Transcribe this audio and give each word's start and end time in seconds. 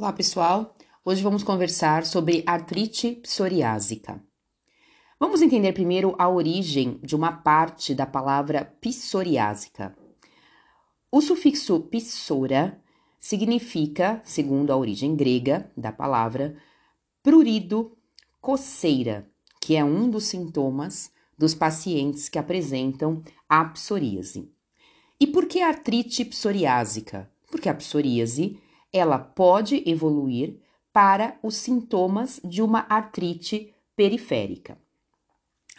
Olá, 0.00 0.12
pessoal. 0.12 0.76
Hoje 1.04 1.24
vamos 1.24 1.42
conversar 1.42 2.06
sobre 2.06 2.44
artrite 2.46 3.16
psoriásica. 3.16 4.22
Vamos 5.18 5.42
entender 5.42 5.72
primeiro 5.72 6.14
a 6.20 6.28
origem 6.28 7.00
de 7.02 7.16
uma 7.16 7.32
parte 7.32 7.96
da 7.96 8.06
palavra 8.06 8.64
psoriásica. 8.80 9.98
O 11.10 11.20
sufixo 11.20 11.80
psora 11.80 12.80
significa, 13.18 14.22
segundo 14.24 14.72
a 14.72 14.76
origem 14.76 15.16
grega 15.16 15.68
da 15.76 15.90
palavra, 15.90 16.56
prurido, 17.20 17.98
coceira, 18.40 19.28
que 19.60 19.74
é 19.74 19.82
um 19.82 20.08
dos 20.08 20.26
sintomas 20.26 21.10
dos 21.36 21.56
pacientes 21.56 22.28
que 22.28 22.38
apresentam 22.38 23.20
a 23.48 23.64
psoríase. 23.64 24.48
E 25.18 25.26
por 25.26 25.46
que 25.46 25.60
artrite 25.60 26.24
psoriásica? 26.24 27.28
Porque 27.50 27.68
a 27.68 27.74
psoríase 27.74 28.60
ela 28.92 29.18
pode 29.18 29.82
evoluir 29.88 30.58
para 30.92 31.38
os 31.42 31.56
sintomas 31.56 32.40
de 32.42 32.62
uma 32.62 32.86
artrite 32.88 33.72
periférica. 33.94 34.78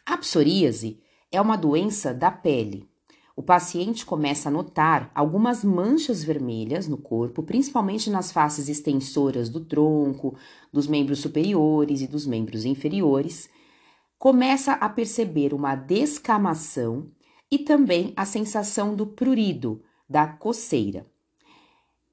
A 0.05 0.17
psoríase 0.17 0.99
é 1.31 1.39
uma 1.39 1.55
doença 1.55 2.13
da 2.13 2.31
pele. 2.31 2.89
O 3.35 3.41
paciente 3.41 4.05
começa 4.05 4.49
a 4.49 4.51
notar 4.51 5.09
algumas 5.15 5.63
manchas 5.63 6.23
vermelhas 6.23 6.87
no 6.87 6.97
corpo, 6.97 7.41
principalmente 7.41 8.09
nas 8.09 8.31
faces 8.31 8.67
extensoras 8.67 9.47
do 9.47 9.63
tronco, 9.63 10.35
dos 10.73 10.87
membros 10.87 11.19
superiores 11.19 12.01
e 12.01 12.07
dos 12.07 12.27
membros 12.27 12.65
inferiores. 12.65 13.49
Começa 14.17 14.73
a 14.73 14.89
perceber 14.89 15.53
uma 15.53 15.75
descamação 15.75 17.09
e 17.49 17.59
também 17.59 18.11
a 18.15 18.25
sensação 18.25 18.93
do 18.93 19.07
prurido, 19.07 19.81
da 20.09 20.27
coceira. 20.27 21.05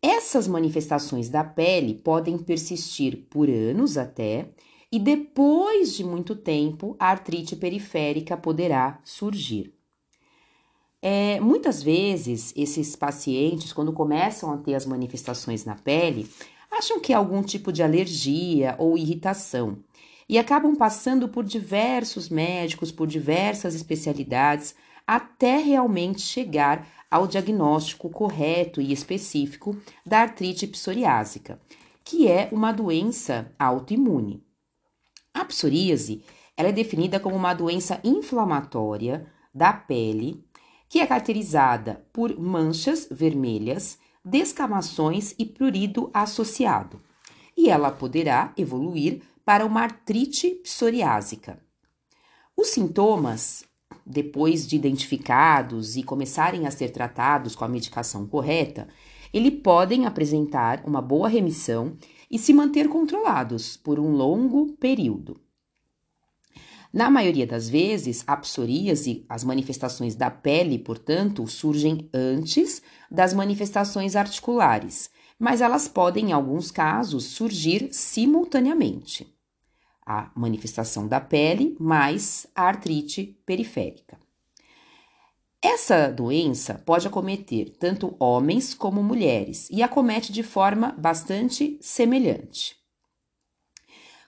Essas 0.09 0.47
manifestações 0.47 1.29
da 1.29 1.43
pele 1.43 1.93
podem 1.93 2.39
persistir 2.39 3.27
por 3.29 3.51
anos 3.51 3.99
até, 3.99 4.51
e 4.93 5.01
depois 5.01 5.97
de 5.97 6.05
muito 6.05 6.37
tempo, 6.37 6.95
a 6.97 7.09
artrite 7.09 7.57
periférica 7.57 8.37
poderá 8.37 9.01
surgir. 9.03 9.75
É, 11.03 11.41
muitas 11.41 11.83
vezes, 11.83 12.53
esses 12.57 12.95
pacientes, 12.95 13.73
quando 13.73 13.93
começam 13.93 14.53
a 14.53 14.59
ter 14.59 14.77
as 14.77 14.87
manifestações 14.87 15.65
na 15.65 15.75
pele, 15.75 16.31
acham 16.71 17.01
que 17.01 17.13
é 17.13 17.17
algum 17.17 17.43
tipo 17.43 17.73
de 17.73 17.83
alergia 17.83 18.77
ou 18.79 18.97
irritação 18.97 19.79
e 20.29 20.39
acabam 20.39 20.77
passando 20.77 21.29
por 21.29 21.43
diversos 21.43 22.29
médicos, 22.29 22.93
por 22.93 23.09
diversas 23.09 23.75
especialidades, 23.75 24.77
até 25.05 25.57
realmente 25.59 26.21
chegar 26.21 26.87
ao 27.11 27.27
diagnóstico 27.27 28.11
correto 28.11 28.81
e 28.81 28.93
específico 28.93 29.77
da 30.05 30.21
artrite 30.21 30.67
psoriásica, 30.67 31.61
que 32.05 32.29
é 32.29 32.49
uma 32.53 32.73
doença 32.73 33.53
autoimune. 33.59 34.45
A 35.33 35.45
psoríase 35.45 36.25
ela 36.57 36.71
é 36.71 36.73
definida 36.73 37.21
como 37.21 37.37
uma 37.37 37.53
doença 37.53 38.01
inflamatória 38.03 39.27
da 39.55 39.73
pele 39.73 40.45
que 40.89 41.01
é 41.01 41.07
caracterizada 41.07 42.07
por 42.13 42.39
manchas 42.39 43.09
vermelhas, 43.11 43.99
descamações 44.25 45.35
e 45.39 45.45
prurido 45.45 46.11
associado. 46.15 47.01
E 47.57 47.69
ela 47.69 47.91
poderá 47.91 48.53
evoluir 48.57 49.23
para 49.45 49.65
uma 49.65 49.83
artrite 49.83 50.51
psoriásica. 50.63 51.61
Os 52.57 52.69
sintomas 52.69 53.65
depois 54.07 54.67
de 54.67 54.77
identificados 54.77 55.97
e 55.97 56.03
começarem 56.03 56.67
a 56.67 56.71
ser 56.71 56.91
tratados 56.91 57.57
com 57.57 57.65
a 57.65 57.69
medicação 57.69 58.25
correta, 58.25 58.87
eles 59.33 59.61
podem 59.61 60.07
apresentar 60.07 60.85
uma 60.87 61.03
boa 61.03 61.29
remissão 61.29 61.97
e 62.31 62.39
se 62.39 62.53
manter 62.53 62.89
controlados 62.89 63.77
por 63.77 63.99
um 63.99 64.13
longo 64.13 64.73
período. 64.75 65.41
Na 66.93 67.11
maioria 67.11 67.47
das 67.47 67.69
vezes, 67.69 68.23
a 68.27 68.37
psoríase, 68.37 69.27
as 69.29 69.43
manifestações 69.43 70.15
da 70.15 70.31
pele, 70.31 70.79
portanto, 70.79 71.47
surgem 71.47 72.09
antes 72.15 72.81
das 73.11 73.35
manifestações 73.35 74.15
articulares, 74.15 75.11
mas 75.39 75.61
elas 75.61 75.89
podem, 75.89 76.31
em 76.31 76.33
alguns 76.33 76.71
casos, 76.71 77.25
surgir 77.25 77.89
simultaneamente 77.93 79.36
a 80.07 80.31
manifestação 80.37 81.09
da 81.09 81.21
pele 81.21 81.77
mais 81.81 82.47
a 82.55 82.63
artrite 82.63 83.37
periférica. 83.45 84.17
Essa 85.61 86.09
doença 86.13 86.81
pode 86.87 87.09
acometer 87.09 87.71
tanto 87.71 88.15
homens 88.21 88.73
como 88.73 89.03
mulheres 89.03 89.69
e 89.69 89.83
acomete 89.83 90.33
de 90.33 90.45
forma 90.45 90.95
bastante 90.97 91.77
semelhante. 91.81 92.77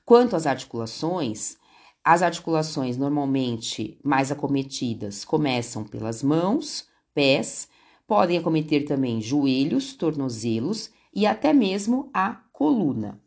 Quanto 0.05 0.35
às 0.35 0.47
articulações, 0.47 1.57
as 2.03 2.23
articulações 2.23 2.97
normalmente 2.97 4.01
mais 4.03 4.33
acometidas 4.33 5.25
começam 5.25 5.85
pelas 5.85 6.23
mãos, 6.23 6.89
pés, 7.15 7.69
podem 8.07 8.39
acometer 8.39 8.87
também 8.87 9.21
joelhos, 9.21 9.95
tornozelos 9.95 10.91
e 11.15 11.27
até 11.27 11.53
mesmo 11.53 12.11
a 12.13 12.41
coluna. 12.53 13.21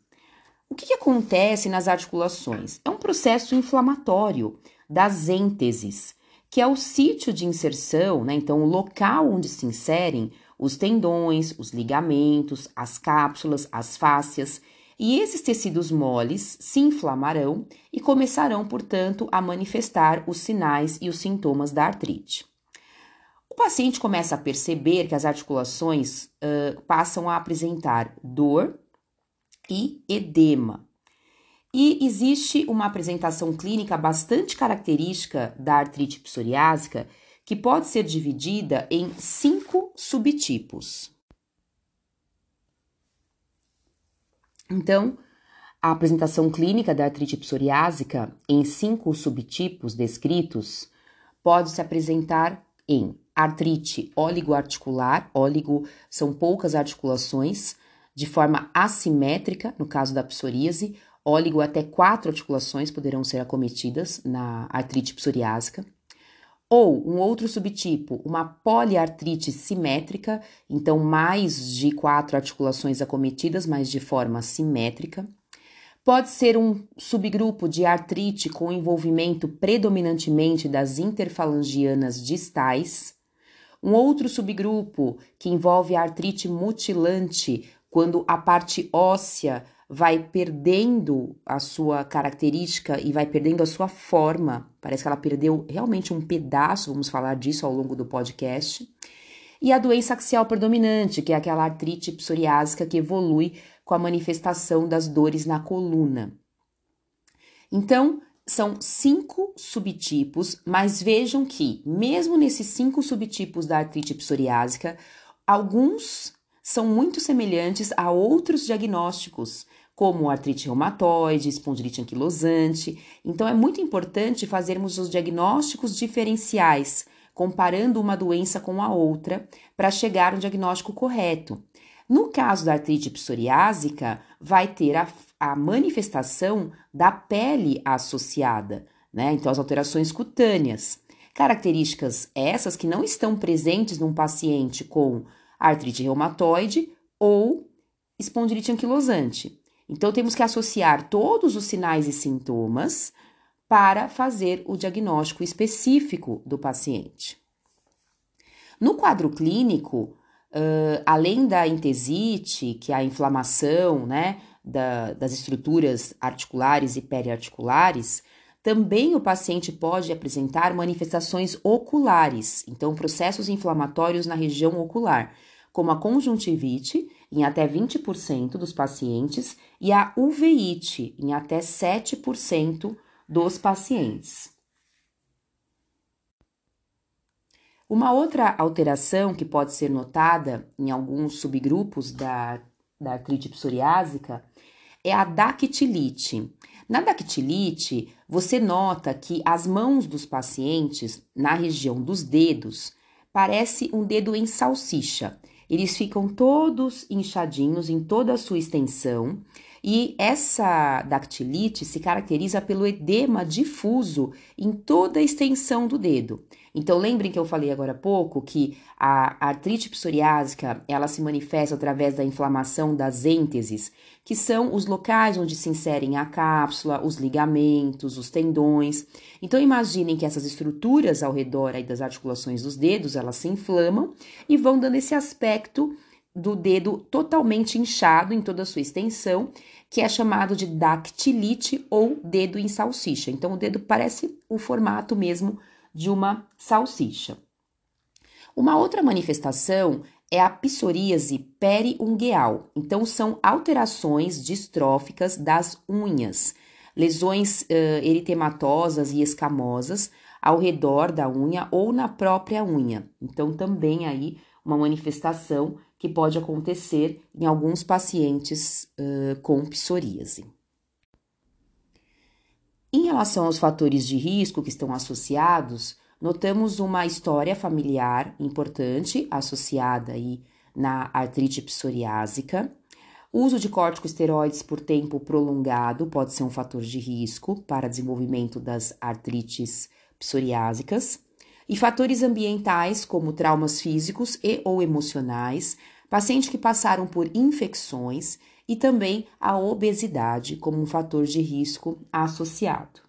O 0.72 0.74
que, 0.74 0.86
que 0.86 0.94
acontece 0.94 1.68
nas 1.68 1.86
articulações? 1.86 2.80
É 2.82 2.88
um 2.88 2.96
processo 2.96 3.54
inflamatório 3.54 4.58
das 4.88 5.28
ênteses, 5.28 6.14
que 6.48 6.62
é 6.62 6.66
o 6.66 6.76
sítio 6.76 7.30
de 7.30 7.44
inserção, 7.44 8.24
né? 8.24 8.32
então 8.32 8.62
o 8.62 8.66
local 8.66 9.30
onde 9.30 9.50
se 9.50 9.66
inserem 9.66 10.32
os 10.58 10.78
tendões, 10.78 11.54
os 11.58 11.74
ligamentos, 11.74 12.68
as 12.74 12.96
cápsulas, 12.96 13.68
as 13.70 13.98
fáscias, 13.98 14.62
e 14.98 15.20
esses 15.20 15.42
tecidos 15.42 15.90
moles 15.90 16.56
se 16.58 16.80
inflamarão 16.80 17.66
e 17.92 18.00
começarão, 18.00 18.66
portanto, 18.66 19.28
a 19.30 19.42
manifestar 19.42 20.24
os 20.26 20.38
sinais 20.38 20.98
e 21.02 21.10
os 21.10 21.18
sintomas 21.18 21.70
da 21.70 21.84
artrite. 21.84 22.46
O 23.50 23.54
paciente 23.54 24.00
começa 24.00 24.36
a 24.36 24.38
perceber 24.38 25.06
que 25.06 25.14
as 25.14 25.26
articulações 25.26 26.30
uh, 26.42 26.80
passam 26.86 27.28
a 27.28 27.36
apresentar 27.36 28.16
dor, 28.24 28.78
e 29.68 30.02
edema. 30.08 30.86
E 31.74 32.04
existe 32.04 32.66
uma 32.68 32.86
apresentação 32.86 33.56
clínica 33.56 33.96
bastante 33.96 34.56
característica 34.56 35.54
da 35.58 35.76
artrite 35.76 36.20
psoriásica 36.20 37.08
que 37.44 37.56
pode 37.56 37.86
ser 37.86 38.04
dividida 38.04 38.86
em 38.90 39.12
cinco 39.14 39.92
subtipos. 39.96 41.10
Então, 44.70 45.18
a 45.80 45.90
apresentação 45.90 46.50
clínica 46.50 46.94
da 46.94 47.04
artrite 47.04 47.36
psoriásica 47.36 48.34
em 48.48 48.64
cinco 48.64 49.12
subtipos 49.14 49.94
descritos 49.94 50.88
pode 51.42 51.70
se 51.70 51.80
apresentar 51.80 52.64
em 52.88 53.18
artrite 53.34 54.12
oligoarticular, 54.14 55.30
óligo 55.34 55.88
são 56.08 56.32
poucas 56.32 56.74
articulações, 56.74 57.76
de 58.14 58.26
forma 58.26 58.70
assimétrica, 58.74 59.74
no 59.78 59.86
caso 59.86 60.14
da 60.14 60.22
psoríase, 60.22 60.96
óligo 61.24 61.60
até 61.60 61.82
quatro 61.82 62.30
articulações 62.30 62.90
poderão 62.90 63.24
ser 63.24 63.38
acometidas 63.38 64.22
na 64.24 64.66
artrite 64.70 65.14
psoriásica. 65.14 65.84
Ou 66.68 67.06
um 67.06 67.18
outro 67.18 67.46
subtipo, 67.48 68.22
uma 68.24 68.44
poliartrite 68.44 69.52
simétrica, 69.52 70.40
então 70.70 70.98
mais 70.98 71.68
de 71.68 71.92
quatro 71.92 72.34
articulações 72.34 73.02
acometidas, 73.02 73.66
mas 73.66 73.90
de 73.90 74.00
forma 74.00 74.40
simétrica. 74.40 75.28
Pode 76.04 76.30
ser 76.30 76.56
um 76.56 76.82
subgrupo 76.98 77.68
de 77.68 77.84
artrite 77.84 78.48
com 78.48 78.72
envolvimento 78.72 79.46
predominantemente 79.46 80.68
das 80.68 80.98
interfalangianas 80.98 82.20
distais. 82.20 83.14
Um 83.82 83.92
outro 83.92 84.28
subgrupo 84.28 85.18
que 85.38 85.48
envolve 85.48 85.94
artrite 85.94 86.48
mutilante 86.48 87.70
quando 87.92 88.24
a 88.26 88.38
parte 88.38 88.88
óssea 88.90 89.64
vai 89.86 90.18
perdendo 90.18 91.36
a 91.44 91.58
sua 91.60 92.02
característica 92.02 92.98
e 92.98 93.12
vai 93.12 93.26
perdendo 93.26 93.62
a 93.62 93.66
sua 93.66 93.86
forma. 93.86 94.66
Parece 94.80 95.02
que 95.02 95.08
ela 95.08 95.16
perdeu 95.18 95.66
realmente 95.68 96.14
um 96.14 96.26
pedaço, 96.26 96.90
vamos 96.90 97.10
falar 97.10 97.36
disso 97.36 97.66
ao 97.66 97.72
longo 97.72 97.94
do 97.94 98.06
podcast. 98.06 98.88
E 99.60 99.70
a 99.70 99.78
doença 99.78 100.14
axial 100.14 100.46
predominante, 100.46 101.20
que 101.20 101.34
é 101.34 101.36
aquela 101.36 101.64
artrite 101.64 102.10
psoriásica 102.12 102.86
que 102.86 102.96
evolui 102.96 103.60
com 103.84 103.92
a 103.92 103.98
manifestação 103.98 104.88
das 104.88 105.06
dores 105.06 105.44
na 105.44 105.60
coluna. 105.60 106.32
Então, 107.70 108.22
são 108.46 108.80
cinco 108.80 109.52
subtipos, 109.54 110.62
mas 110.64 111.02
vejam 111.02 111.44
que, 111.44 111.82
mesmo 111.84 112.38
nesses 112.38 112.68
cinco 112.68 113.02
subtipos 113.02 113.66
da 113.66 113.76
artrite 113.76 114.14
psoriásica, 114.14 114.96
alguns 115.46 116.32
são 116.62 116.86
muito 116.86 117.20
semelhantes 117.20 117.90
a 117.96 118.10
outros 118.10 118.64
diagnósticos, 118.64 119.66
como 119.94 120.30
artrite 120.30 120.66
reumatoide, 120.66 121.48
espondilite 121.48 122.00
anquilosante. 122.00 122.98
Então, 123.24 123.46
é 123.46 123.52
muito 123.52 123.80
importante 123.80 124.46
fazermos 124.46 124.96
os 124.98 125.10
diagnósticos 125.10 125.96
diferenciais, 125.96 127.06
comparando 127.34 128.00
uma 128.00 128.16
doença 128.16 128.60
com 128.60 128.80
a 128.80 128.92
outra, 128.92 129.48
para 129.76 129.90
chegar 129.90 130.32
ao 130.32 130.38
diagnóstico 130.38 130.92
correto. 130.92 131.62
No 132.08 132.28
caso 132.28 132.64
da 132.64 132.74
artrite 132.74 133.10
psoriásica, 133.10 134.20
vai 134.40 134.68
ter 134.68 134.96
a, 134.96 135.08
a 135.40 135.56
manifestação 135.56 136.70
da 136.92 137.10
pele 137.10 137.80
associada, 137.84 138.86
né? 139.12 139.32
Então, 139.32 139.50
as 139.50 139.58
alterações 139.58 140.12
cutâneas. 140.12 141.00
Características 141.34 142.30
essas 142.34 142.76
que 142.76 142.86
não 142.86 143.02
estão 143.02 143.34
presentes 143.36 143.98
num 143.98 144.12
paciente 144.12 144.84
com 144.84 145.24
artrite 145.70 146.02
reumatoide 146.02 146.90
ou 147.18 147.70
espondilite 148.18 148.72
anquilosante. 148.72 149.60
Então, 149.88 150.12
temos 150.12 150.34
que 150.34 150.42
associar 150.42 151.08
todos 151.08 151.56
os 151.56 151.64
sinais 151.64 152.08
e 152.08 152.12
sintomas 152.12 153.12
para 153.68 154.08
fazer 154.08 154.62
o 154.66 154.76
diagnóstico 154.76 155.42
específico 155.42 156.42
do 156.44 156.58
paciente. 156.58 157.38
No 158.80 158.94
quadro 158.94 159.30
clínico, 159.30 160.16
uh, 160.52 161.02
além 161.06 161.46
da 161.46 161.66
intesite, 161.66 162.74
que 162.74 162.92
é 162.92 162.96
a 162.96 163.04
inflamação 163.04 164.06
né, 164.06 164.40
da, 164.64 165.12
das 165.12 165.32
estruturas 165.32 166.14
articulares 166.20 166.96
e 166.96 167.00
periarticulares, 167.00 168.22
também 168.62 169.14
o 169.14 169.20
paciente 169.20 169.72
pode 169.72 170.12
apresentar 170.12 170.72
manifestações 170.72 171.58
oculares, 171.64 172.64
então 172.68 172.94
processos 172.94 173.48
inflamatórios 173.48 174.24
na 174.24 174.36
região 174.36 174.80
ocular, 174.80 175.34
como 175.72 175.90
a 175.90 175.96
conjuntivite, 175.96 177.08
em 177.30 177.44
até 177.44 177.66
20% 177.66 178.50
dos 178.58 178.72
pacientes, 178.72 179.56
e 179.80 179.90
a 179.92 180.12
uveíte, 180.16 181.16
em 181.18 181.32
até 181.32 181.60
7% 181.60 182.94
dos 183.28 183.56
pacientes. 183.56 184.52
Uma 187.88 188.12
outra 188.12 188.54
alteração 188.56 189.34
que 189.34 189.44
pode 189.44 189.72
ser 189.72 189.90
notada 189.90 190.66
em 190.78 190.90
alguns 190.90 191.40
subgrupos 191.40 192.10
da, 192.12 192.60
da 193.00 193.12
artrite 193.12 193.48
psoriásica 193.48 194.44
é 195.04 195.12
a 195.12 195.24
dactilite. 195.24 196.50
Na 196.88 197.00
dactilite, 197.00 198.14
você 198.28 198.58
nota 198.60 199.12
que 199.12 199.42
as 199.44 199.66
mãos 199.66 200.06
dos 200.06 200.24
pacientes 200.24 201.22
na 201.34 201.54
região 201.54 202.00
dos 202.00 202.22
dedos 202.22 202.92
parece 203.32 203.90
um 203.92 204.04
dedo 204.04 204.34
em 204.34 204.46
salsicha. 204.46 205.38
Eles 205.72 205.96
ficam 205.96 206.28
todos 206.28 207.06
inchadinhos 207.08 207.88
em 207.88 207.98
toda 207.98 208.34
a 208.34 208.36
sua 208.36 208.58
extensão 208.58 209.38
e 209.82 210.14
essa 210.18 211.00
dactilite 211.00 211.86
se 211.86 211.98
caracteriza 211.98 212.60
pelo 212.60 212.86
edema 212.86 213.42
difuso 213.42 214.32
em 214.58 214.70
toda 214.70 215.18
a 215.18 215.22
extensão 215.22 215.88
do 215.88 215.96
dedo. 215.96 216.44
Então, 216.74 216.96
lembrem 216.96 217.30
que 217.30 217.38
eu 217.38 217.44
falei 217.44 217.70
agora 217.70 217.92
há 217.92 217.94
pouco 217.94 218.40
que 218.40 218.78
a 218.98 219.36
artrite 219.46 219.90
psoriásica, 219.90 220.82
ela 220.88 221.06
se 221.06 221.20
manifesta 221.20 221.74
através 221.74 222.14
da 222.14 222.24
inflamação 222.24 222.96
das 222.96 223.26
ênteses, 223.26 223.92
que 224.24 224.34
são 224.34 224.74
os 224.74 224.86
locais 224.86 225.36
onde 225.36 225.54
se 225.54 225.68
inserem 225.68 226.16
a 226.16 226.24
cápsula, 226.24 227.04
os 227.04 227.16
ligamentos, 227.16 228.16
os 228.16 228.30
tendões. 228.30 229.06
Então, 229.42 229.60
imaginem 229.60 230.16
que 230.16 230.24
essas 230.24 230.46
estruturas 230.46 231.22
ao 231.22 231.32
redor 231.32 231.74
das 231.82 232.00
articulações 232.00 232.62
dos 232.62 232.74
dedos, 232.74 233.16
elas 233.16 233.36
se 233.36 233.48
inflamam 233.48 234.14
e 234.48 234.56
vão 234.56 234.78
dando 234.78 234.94
esse 234.94 235.14
aspecto 235.14 235.94
do 236.34 236.56
dedo 236.56 236.96
totalmente 237.10 237.78
inchado 237.78 238.32
em 238.32 238.40
toda 238.40 238.62
a 238.62 238.66
sua 238.66 238.80
extensão, 238.80 239.50
que 239.90 240.00
é 240.00 240.08
chamado 240.08 240.56
de 240.56 240.64
dactilite 240.64 241.84
ou 241.90 242.18
dedo 242.24 242.58
em 242.58 242.66
salsicha. 242.66 243.30
Então, 243.30 243.52
o 243.52 243.56
dedo 243.58 243.78
parece 243.78 244.38
o 244.48 244.56
formato 244.56 245.14
mesmo 245.14 245.58
de 245.94 246.10
uma 246.10 246.46
salsicha. 246.56 247.38
Uma 248.54 248.76
outra 248.76 249.02
manifestação 249.02 250.02
é 250.30 250.40
a 250.40 250.48
psoríase 250.48 251.38
periungueal. 251.38 252.70
Então, 252.74 253.04
são 253.04 253.38
alterações 253.42 254.44
distróficas 254.44 255.36
das 255.36 255.78
unhas, 255.88 256.54
lesões 256.96 257.62
uh, 257.62 257.66
eritematosas 258.02 259.12
e 259.12 259.20
escamosas 259.20 260.10
ao 260.40 260.58
redor 260.58 261.12
da 261.12 261.28
unha 261.28 261.68
ou 261.70 261.92
na 261.92 262.08
própria 262.08 262.64
unha. 262.64 263.08
Então, 263.20 263.52
também 263.52 264.06
aí 264.06 264.38
uma 264.64 264.76
manifestação 264.76 265.76
que 265.98 266.08
pode 266.08 266.38
acontecer 266.38 267.22
em 267.34 267.46
alguns 267.46 267.82
pacientes 267.82 268.88
uh, 268.98 269.40
com 269.40 269.64
psoríase. 269.66 270.44
Em 272.94 273.04
relação 273.04 273.46
aos 273.46 273.56
fatores 273.56 274.06
de 274.06 274.18
risco 274.18 274.62
que 274.62 274.68
estão 274.68 274.92
associados, 274.92 275.96
notamos 276.20 276.78
uma 276.78 277.06
história 277.06 277.56
familiar 277.56 278.34
importante 278.38 279.26
associada 279.30 280.12
aí 280.12 280.42
na 280.76 281.08
artrite 281.10 281.62
psoriásica. 281.62 282.70
O 283.32 283.44
uso 283.44 283.58
de 283.58 283.70
corticosteroides 283.70 284.60
por 284.60 284.78
tempo 284.78 285.18
prolongado 285.18 286.04
pode 286.04 286.34
ser 286.34 286.42
um 286.42 286.50
fator 286.50 286.82
de 286.82 286.98
risco 286.98 287.62
para 287.62 287.88
desenvolvimento 287.88 288.60
das 288.60 288.94
artrites 289.00 289.88
psoriásicas. 290.18 291.18
E 291.66 291.74
fatores 291.78 292.22
ambientais, 292.22 293.06
como 293.06 293.32
traumas 293.32 293.80
físicos 293.80 294.38
e 294.44 294.60
ou 294.66 294.82
emocionais, 294.82 295.78
pacientes 296.10 296.50
que 296.50 296.58
passaram 296.58 297.06
por 297.06 297.30
infecções 297.34 298.38
e 298.68 298.76
também 298.76 299.26
a 299.38 299.58
obesidade 299.58 300.56
como 300.56 300.80
um 300.80 300.86
fator 300.86 301.24
de 301.24 301.40
risco 301.40 301.98
associado. 302.12 303.00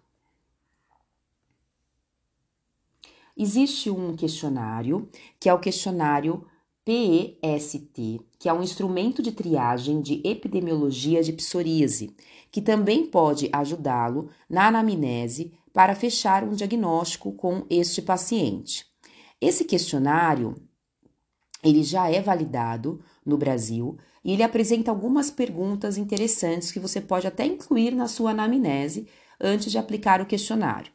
Existe 3.36 3.90
um 3.90 4.16
questionário, 4.16 5.10
que 5.40 5.50
é 5.50 5.54
o 5.54 5.60
questionário 5.60 6.46
PEST, 6.86 8.20
que 8.38 8.50
é 8.50 8.54
um 8.54 8.62
instrumento 8.62 9.24
de 9.24 9.32
triagem 9.32 10.02
de 10.02 10.22
epidemiologia 10.24 11.24
de 11.24 11.34
psoríase, 11.34 12.16
que 12.52 12.62
também 12.62 13.08
pode 13.08 13.50
ajudá-lo 13.52 14.30
na 14.50 14.68
anamnese 14.68 15.54
para 15.72 15.96
fechar 15.96 16.44
um 16.44 16.52
diagnóstico 16.52 17.32
com 17.32 17.66
este 17.70 18.02
paciente. 18.02 18.86
Esse 19.42 19.66
questionário 19.66 20.56
ele 21.64 21.82
já 21.82 22.12
é 22.12 22.22
validado 22.22 23.02
no 23.26 23.38
Brasil 23.38 23.98
e 24.24 24.31
ele 24.31 24.44
apresenta 24.44 24.90
algumas 24.90 25.30
perguntas 25.30 25.98
interessantes 25.98 26.72
que 26.72 26.80
você 26.80 27.02
pode 27.02 27.28
até 27.28 27.46
incluir 27.46 27.94
na 27.94 28.08
sua 28.08 28.31
anamnese 28.31 29.08
antes 29.40 29.72
de 29.72 29.78
aplicar 29.78 30.22
o 30.22 30.25
questionário. 30.25 30.92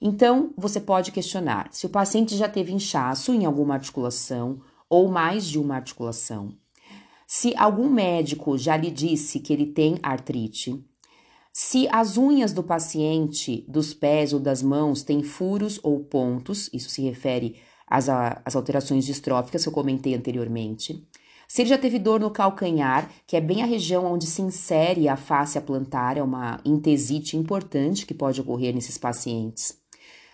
Então, 0.00 0.54
você 0.56 0.80
pode 0.80 1.12
questionar 1.12 1.68
se 1.72 1.84
o 1.84 1.90
paciente 1.90 2.36
já 2.36 2.48
teve 2.48 2.72
inchaço 2.72 3.32
em 3.32 3.44
alguma 3.44 3.74
articulação 3.74 4.60
ou 4.88 5.08
mais 5.08 5.44
de 5.44 5.58
uma 5.58 5.76
articulação, 5.76 6.54
se 7.26 7.54
algum 7.56 7.88
médico 7.88 8.58
já 8.58 8.76
lhe 8.76 8.90
disse 8.90 9.38
que 9.38 9.52
ele 9.52 9.66
tem 9.66 9.98
artrite, 10.02 10.84
se 11.52 11.86
as 11.88 12.16
unhas 12.16 12.52
do 12.52 12.62
paciente, 12.62 13.64
dos 13.68 13.92
pés 13.92 14.32
ou 14.32 14.40
das 14.40 14.62
mãos 14.62 15.02
têm 15.02 15.22
furos 15.22 15.78
ou 15.82 16.00
pontos, 16.00 16.70
isso 16.72 16.90
se 16.90 17.02
refere 17.02 17.56
às, 17.86 18.08
às 18.08 18.56
alterações 18.56 19.04
distróficas 19.04 19.62
que 19.62 19.68
eu 19.68 19.72
comentei 19.72 20.14
anteriormente, 20.14 21.06
se 21.50 21.62
ele 21.62 21.68
já 21.68 21.76
teve 21.76 21.98
dor 21.98 22.20
no 22.20 22.30
calcanhar, 22.30 23.10
que 23.26 23.36
é 23.36 23.40
bem 23.40 23.60
a 23.60 23.66
região 23.66 24.04
onde 24.04 24.24
se 24.24 24.40
insere 24.40 25.08
a 25.08 25.16
face 25.16 25.60
plantar, 25.60 26.16
é 26.16 26.22
uma 26.22 26.60
intesite 26.64 27.36
importante 27.36 28.06
que 28.06 28.14
pode 28.14 28.40
ocorrer 28.40 28.72
nesses 28.72 28.96
pacientes. 28.96 29.76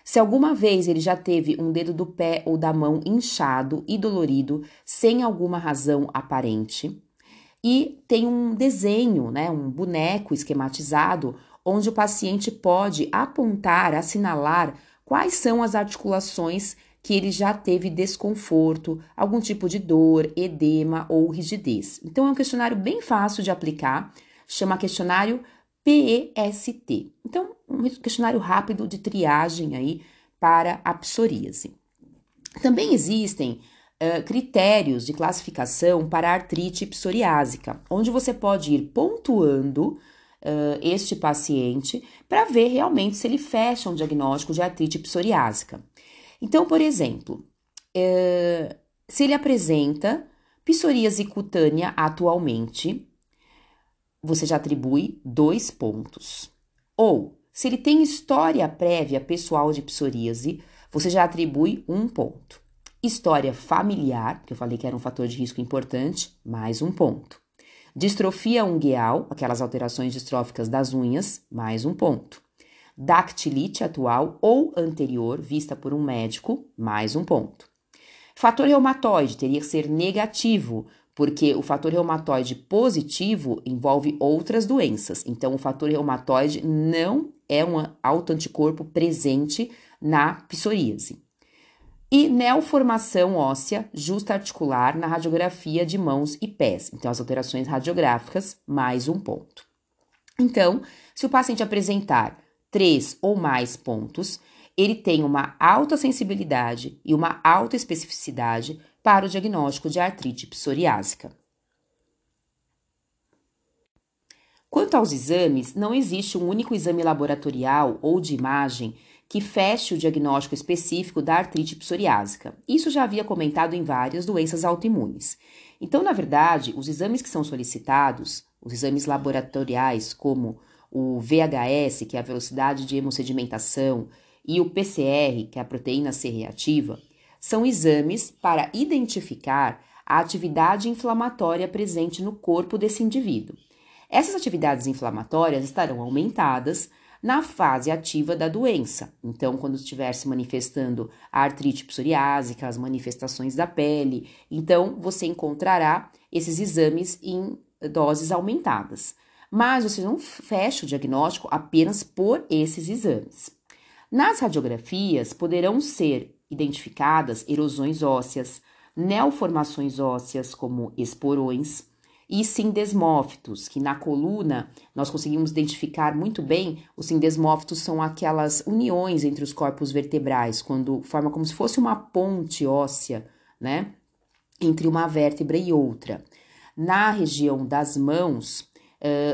Se 0.05 0.19
alguma 0.19 0.53
vez 0.53 0.87
ele 0.87 0.99
já 0.99 1.15
teve 1.15 1.57
um 1.59 1.71
dedo 1.71 1.91
do 1.91 2.05
pé 2.05 2.43
ou 2.45 2.55
da 2.55 2.71
mão 2.71 3.01
inchado 3.03 3.83
e 3.87 3.97
dolorido 3.97 4.63
sem 4.85 5.23
alguma 5.23 5.57
razão 5.57 6.07
aparente. 6.13 7.01
E 7.63 7.99
tem 8.07 8.27
um 8.27 8.53
desenho, 8.53 9.31
né, 9.31 9.49
um 9.49 9.71
boneco 9.71 10.35
esquematizado, 10.35 11.35
onde 11.65 11.89
o 11.89 11.93
paciente 11.93 12.51
pode 12.51 13.09
apontar, 13.11 13.95
assinalar 13.95 14.75
quais 15.03 15.33
são 15.33 15.63
as 15.63 15.73
articulações 15.73 16.77
que 17.07 17.13
ele 17.13 17.31
já 17.31 17.53
teve 17.53 17.89
desconforto, 17.89 19.01
algum 19.15 19.39
tipo 19.39 19.69
de 19.69 19.79
dor, 19.79 20.29
edema 20.35 21.05
ou 21.07 21.29
rigidez. 21.29 22.01
Então 22.03 22.27
é 22.27 22.31
um 22.31 22.35
questionário 22.35 22.75
bem 22.75 23.01
fácil 23.01 23.41
de 23.41 23.49
aplicar, 23.49 24.13
chama 24.45 24.77
questionário 24.77 25.41
PEST. 25.85 27.13
Então, 27.25 27.55
um 27.65 27.81
questionário 27.83 28.41
rápido 28.41 28.85
de 28.85 28.97
triagem 28.97 29.77
aí 29.77 30.01
para 30.37 30.81
a 30.83 30.93
psoríase. 30.95 31.73
Também 32.61 32.93
existem 32.93 33.61
uh, 34.03 34.21
critérios 34.23 35.05
de 35.05 35.13
classificação 35.13 36.09
para 36.09 36.33
artrite 36.33 36.85
psoriásica, 36.85 37.79
onde 37.89 38.11
você 38.11 38.33
pode 38.33 38.75
ir 38.75 38.81
pontuando 38.93 39.91
uh, 39.91 40.77
este 40.81 41.15
paciente 41.15 42.03
para 42.27 42.43
ver 42.43 42.67
realmente 42.67 43.15
se 43.15 43.25
ele 43.25 43.37
fecha 43.37 43.89
um 43.89 43.95
diagnóstico 43.95 44.51
de 44.51 44.61
artrite 44.61 44.99
psoriásica. 44.99 45.81
Então, 46.41 46.65
por 46.65 46.81
exemplo, 46.81 47.47
é, 47.95 48.77
se 49.07 49.23
ele 49.23 49.33
apresenta 49.33 50.27
psoríase 50.63 51.25
cutânea 51.25 51.93
atualmente, 51.95 53.07
você 54.21 54.45
já 54.45 54.57
atribui 54.57 55.21
dois 55.23 55.71
pontos. 55.71 56.51
Ou, 56.95 57.39
se 57.53 57.67
ele 57.67 57.77
tem 57.77 58.03
história 58.03 58.67
prévia 58.67 59.21
pessoal 59.21 59.71
de 59.71 59.81
psoríase, 59.81 60.61
você 60.91 61.09
já 61.09 61.23
atribui 61.23 61.83
um 61.87 62.07
ponto. 62.07 62.61
História 63.01 63.53
familiar, 63.53 64.43
que 64.45 64.53
eu 64.53 64.57
falei 64.57 64.77
que 64.77 64.85
era 64.85 64.95
um 64.95 64.99
fator 64.99 65.27
de 65.27 65.37
risco 65.37 65.61
importante, 65.61 66.37
mais 66.45 66.81
um 66.81 66.91
ponto. 66.91 67.39
Distrofia 67.95 68.65
ungueal, 68.65 69.25
aquelas 69.29 69.61
alterações 69.61 70.13
distróficas 70.13 70.67
das 70.67 70.93
unhas, 70.93 71.41
mais 71.49 71.85
um 71.85 71.93
ponto. 71.93 72.41
Dactilite 72.97 73.83
atual 73.83 74.39
ou 74.41 74.73
anterior, 74.75 75.39
vista 75.39 75.75
por 75.75 75.93
um 75.93 76.01
médico, 76.01 76.65
mais 76.75 77.15
um 77.15 77.23
ponto. 77.23 77.69
Fator 78.35 78.67
reumatoide 78.67 79.37
teria 79.37 79.59
que 79.59 79.65
ser 79.65 79.87
negativo, 79.87 80.87
porque 81.13 81.53
o 81.53 81.61
fator 81.61 81.91
reumatoide 81.91 82.55
positivo 82.55 83.61
envolve 83.65 84.15
outras 84.19 84.65
doenças. 84.65 85.23
Então, 85.27 85.53
o 85.53 85.57
fator 85.57 85.89
reumatoide 85.89 86.65
não 86.65 87.33
é 87.47 87.63
um 87.63 87.83
autoanticorpo 88.01 88.83
presente 88.83 89.71
na 90.01 90.35
psoríase. 90.47 91.23
E 92.11 92.29
neoformação 92.29 93.35
óssea 93.35 93.89
justa 93.93 94.33
articular 94.33 94.97
na 94.97 95.07
radiografia 95.07 95.85
de 95.85 95.97
mãos 95.97 96.37
e 96.41 96.47
pés. 96.47 96.89
Então, 96.93 97.11
as 97.11 97.19
alterações 97.19 97.67
radiográficas, 97.67 98.57
mais 98.65 99.07
um 99.07 99.19
ponto. 99.19 99.65
Então, 100.39 100.81
se 101.13 101.25
o 101.25 101.29
paciente 101.29 101.61
apresentar 101.61 102.46
três 102.71 103.17
ou 103.21 103.35
mais 103.35 103.75
pontos, 103.75 104.39
ele 104.75 104.95
tem 104.95 105.23
uma 105.23 105.55
alta 105.59 105.97
sensibilidade 105.97 106.99
e 107.03 107.13
uma 107.13 107.39
alta 107.43 107.75
especificidade 107.75 108.79
para 109.01 109.25
o 109.25 109.29
diagnóstico 109.29 109.89
de 109.89 109.99
artrite 109.99 110.45
psoriásica. 110.45 111.31
Quanto 114.69 114.95
aos 114.95 115.11
exames, 115.11 115.73
não 115.73 115.93
existe 115.93 116.37
um 116.37 116.47
único 116.47 116.75
exame 116.75 117.01
laboratorial 117.01 117.97
ou 118.01 118.19
de 118.19 118.35
imagem 118.35 118.95
que 119.29 119.41
feche 119.41 119.93
o 119.93 119.97
diagnóstico 119.97 120.53
específico 120.53 121.21
da 121.21 121.35
artrite 121.35 121.75
psoriásica. 121.75 122.55
Isso 122.67 122.89
já 122.89 123.03
havia 123.03 123.23
comentado 123.23 123.73
em 123.73 123.83
várias 123.83 124.25
doenças 124.25 124.63
autoimunes. 124.63 125.37
Então, 125.81 126.03
na 126.03 126.13
verdade, 126.13 126.73
os 126.77 126.87
exames 126.87 127.21
que 127.21 127.29
são 127.29 127.43
solicitados, 127.43 128.45
os 128.61 128.73
exames 128.73 129.05
laboratoriais, 129.05 130.13
como 130.13 130.59
o 130.99 131.19
VHS, 131.19 132.07
que 132.09 132.17
é 132.17 132.19
a 132.19 132.23
velocidade 132.23 132.83
de 132.83 132.97
hemossedimentação, 132.97 134.07
e 134.43 134.59
o 134.59 134.67
PCR, 134.67 135.47
que 135.51 135.59
é 135.59 135.61
a 135.61 135.65
proteína 135.65 136.11
C 136.11 136.29
reativa, 136.29 136.99
são 137.39 137.63
exames 137.63 138.31
para 138.31 138.71
identificar 138.73 139.79
a 140.03 140.19
atividade 140.19 140.89
inflamatória 140.89 141.67
presente 141.67 142.23
no 142.23 142.31
corpo 142.31 142.79
desse 142.79 143.03
indivíduo. 143.03 143.55
Essas 144.09 144.33
atividades 144.33 144.87
inflamatórias 144.87 145.63
estarão 145.63 146.01
aumentadas 146.01 146.89
na 147.21 147.43
fase 147.43 147.91
ativa 147.91 148.35
da 148.35 148.47
doença. 148.47 149.13
Então, 149.23 149.55
quando 149.55 149.75
estiver 149.75 150.13
se 150.13 150.27
manifestando 150.27 151.11
a 151.31 151.41
artrite 151.41 151.85
psoriásica, 151.85 152.67
as 152.67 152.77
manifestações 152.77 153.53
da 153.53 153.67
pele, 153.67 154.29
então 154.49 154.95
você 154.99 155.27
encontrará 155.27 156.09
esses 156.31 156.59
exames 156.59 157.19
em 157.21 157.59
doses 157.91 158.31
aumentadas. 158.31 159.13
Mas 159.51 159.83
você 159.83 160.01
não 160.01 160.17
fecha 160.17 160.85
o 160.85 160.87
diagnóstico 160.87 161.47
apenas 161.51 162.03
por 162.03 162.45
esses 162.49 162.89
exames. 162.89 163.49
Nas 164.11 164.39
radiografias 164.39 165.33
poderão 165.33 165.79
ser 165.81 166.37
identificadas 166.49 167.45
erosões 167.47 168.03
ósseas, 168.03 168.61
neoformações 168.95 169.99
ósseas 169.99 170.55
como 170.55 170.93
esporões, 170.97 171.87
e 172.29 172.43
sindesmófitos, 172.43 173.67
que 173.67 173.79
na 173.79 173.95
coluna 173.95 174.69
nós 174.93 175.09
conseguimos 175.09 175.51
identificar 175.51 176.15
muito 176.15 176.41
bem. 176.41 176.83
Os 176.95 177.05
sindesmófitos 177.05 177.79
são 177.79 178.01
aquelas 178.01 178.61
uniões 178.67 179.23
entre 179.23 179.43
os 179.43 179.53
corpos 179.53 179.91
vertebrais, 179.91 180.61
quando 180.61 181.01
forma 181.03 181.31
como 181.31 181.45
se 181.45 181.53
fosse 181.53 181.79
uma 181.79 181.95
ponte 181.95 182.65
óssea, 182.65 183.25
né, 183.59 183.93
entre 184.59 184.87
uma 184.87 185.07
vértebra 185.07 185.57
e 185.57 185.71
outra. 185.71 186.23
Na 186.75 187.11
região 187.11 187.65
das 187.65 187.95
mãos, 187.95 188.67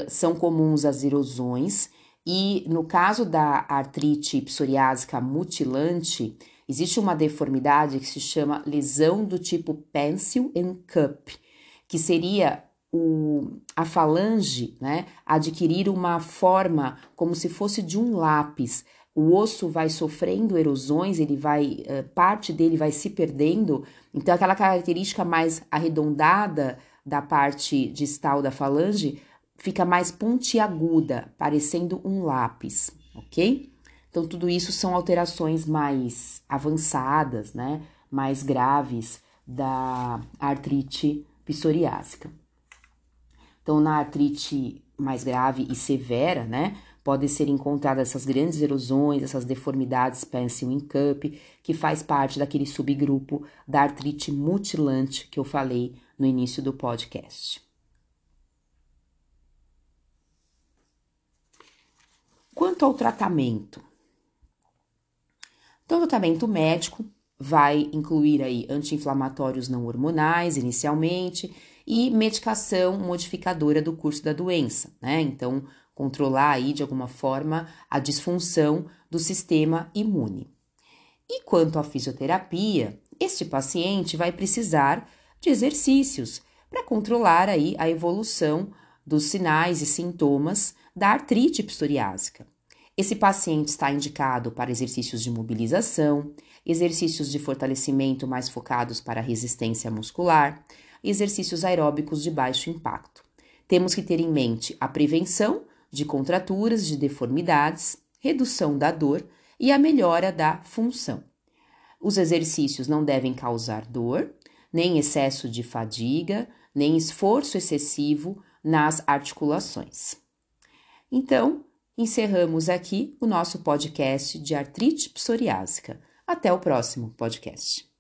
são 0.08 0.36
comuns 0.36 0.86
as 0.86 1.04
erosões, 1.04 1.90
e 2.26 2.66
no 2.70 2.86
caso 2.86 3.26
da 3.26 3.66
artrite 3.68 4.42
psoriásica 4.42 5.20
mutilante, 5.20 6.38
existe 6.68 7.00
uma 7.00 7.14
deformidade 7.14 8.00
que 8.00 8.06
se 8.06 8.20
chama 8.20 8.64
lesão 8.66 9.26
do 9.26 9.38
tipo 9.38 9.74
pencil 9.92 10.52
and 10.56 10.78
cup, 10.88 11.30
que 11.88 12.00
seria 12.00 12.64
o, 12.94 13.60
a 13.76 13.84
falange 13.84 14.78
né, 14.80 15.06
adquirir 15.26 15.90
uma 15.90 16.20
forma 16.20 16.98
como 17.16 17.36
se 17.36 17.50
fosse 17.50 17.82
de 17.82 18.00
um 18.00 18.16
lápis. 18.16 18.86
O 19.16 19.36
osso 19.36 19.68
vai 19.68 19.90
sofrendo 19.90 20.58
erosões, 20.58 21.20
ele 21.20 21.36
vai, 21.36 21.84
parte 22.16 22.54
dele 22.54 22.78
vai 22.78 22.92
se 22.92 23.10
perdendo. 23.10 23.84
Então, 24.14 24.34
aquela 24.34 24.56
característica 24.56 25.24
mais 25.26 25.62
arredondada 25.70 26.80
da 27.06 27.22
parte 27.22 27.88
distal 27.90 28.42
da 28.42 28.50
falange 28.50 29.22
fica 29.64 29.86
mais 29.86 30.12
pontiaguda, 30.12 31.34
parecendo 31.38 32.02
um 32.04 32.26
lápis, 32.26 32.92
ok? 33.16 33.72
Então, 34.10 34.28
tudo 34.28 34.50
isso 34.50 34.74
são 34.74 34.94
alterações 34.94 35.66
mais 35.66 36.44
avançadas, 36.50 37.54
né? 37.54 37.82
Mais 38.12 38.44
graves 38.44 39.22
da 39.48 40.20
artrite 40.38 41.26
psoriásica. 41.46 42.30
Então, 43.62 43.80
na 43.80 44.00
artrite 44.00 44.84
mais 44.98 45.24
grave 45.24 45.66
e 45.70 45.76
severa, 45.76 46.44
né, 46.44 46.76
podem 47.02 47.30
ser 47.30 47.48
encontradas 47.48 48.10
essas 48.10 48.26
grandes 48.26 48.62
erosões, 48.62 49.24
essas 49.24 49.46
deformidades 49.46 50.26
pencil 50.26 50.74
in 50.74 50.82
cup, 50.82 51.24
que 51.64 51.74
faz 51.74 52.04
parte 52.04 52.38
daquele 52.38 52.66
subgrupo 52.66 53.46
da 53.66 53.84
artrite 53.84 54.30
mutilante 54.30 55.26
que 55.32 55.40
eu 55.40 55.46
falei 55.46 55.96
no 56.20 56.26
início 56.26 56.62
do 56.62 56.74
podcast. 56.74 57.63
Quanto 62.54 62.86
ao 62.86 62.94
tratamento, 62.94 63.82
então, 65.86 66.02
o 66.02 66.08
tratamento 66.08 66.48
médico 66.48 67.06
vai 67.38 67.90
incluir 67.92 68.42
aí 68.42 68.66
anti-inflamatórios 68.70 69.68
não 69.68 69.86
hormonais 69.86 70.56
inicialmente 70.56 71.54
e 71.86 72.10
medicação 72.10 72.98
modificadora 72.98 73.82
do 73.82 73.94
curso 73.94 74.24
da 74.24 74.32
doença, 74.32 74.96
né? 75.02 75.22
Então, 75.22 75.66
controlar 75.94 76.52
aí 76.52 76.74
de 76.74 76.82
alguma 76.82 77.08
forma 77.08 77.68
a 77.90 78.00
disfunção 78.00 78.86
do 79.10 79.20
sistema 79.20 79.92
imune. 79.94 80.50
E 81.30 81.42
quanto 81.44 81.78
à 81.78 81.84
fisioterapia, 81.84 83.00
este 83.20 83.46
paciente 83.46 84.16
vai 84.16 84.32
precisar 84.32 85.10
de 85.40 85.50
exercícios 85.50 86.42
para 86.70 86.84
controlar 86.84 87.50
aí 87.50 87.76
a 87.78 87.90
evolução 87.90 88.72
dos 89.06 89.26
sinais 89.26 89.82
e 89.82 89.86
sintomas 89.86 90.76
da 90.96 91.10
artrite 91.10 91.62
psoriásica. 91.64 92.48
Esse 92.96 93.16
paciente 93.16 93.70
está 93.70 93.92
indicado 93.92 94.52
para 94.52 94.70
exercícios 94.70 95.24
de 95.24 95.32
mobilização, 95.32 96.32
exercícios 96.66 97.32
de 97.32 97.40
fortalecimento 97.40 98.28
mais 98.28 98.50
focados 98.50 99.02
para 99.02 99.20
resistência 99.20 99.90
muscular, 99.90 100.64
exercícios 101.04 101.66
aeróbicos 101.66 102.22
de 102.22 102.30
baixo 102.30 102.70
impacto. 102.70 103.24
Temos 103.68 103.96
que 103.96 104.04
ter 104.04 104.20
em 104.20 104.32
mente 104.32 104.78
a 104.80 104.88
prevenção 104.88 105.64
de 105.92 106.06
contraturas, 106.06 106.86
de 106.86 106.96
deformidades, 106.96 107.98
redução 108.20 108.78
da 108.78 108.92
dor 108.92 109.26
e 109.60 109.72
a 109.72 109.78
melhora 109.78 110.32
da 110.32 110.62
função. 110.64 111.24
Os 112.00 112.18
exercícios 112.18 112.88
não 112.88 113.04
devem 113.04 113.34
causar 113.34 113.86
dor, 113.86 114.34
nem 114.72 114.98
excesso 114.98 115.50
de 115.50 115.64
fadiga, 115.64 116.48
nem 116.76 116.98
esforço 116.98 117.58
excessivo 117.58 118.42
nas 118.64 119.04
articulações. 119.06 120.16
Então, 121.12 121.66
encerramos 121.98 122.70
aqui 122.70 123.18
o 123.20 123.28
nosso 123.28 123.60
podcast 123.60 124.40
de 124.40 124.56
artrite 124.56 125.10
psoriásica. 125.10 126.00
Até 126.26 126.52
o 126.52 126.60
próximo 126.60 127.12
podcast. 127.12 127.93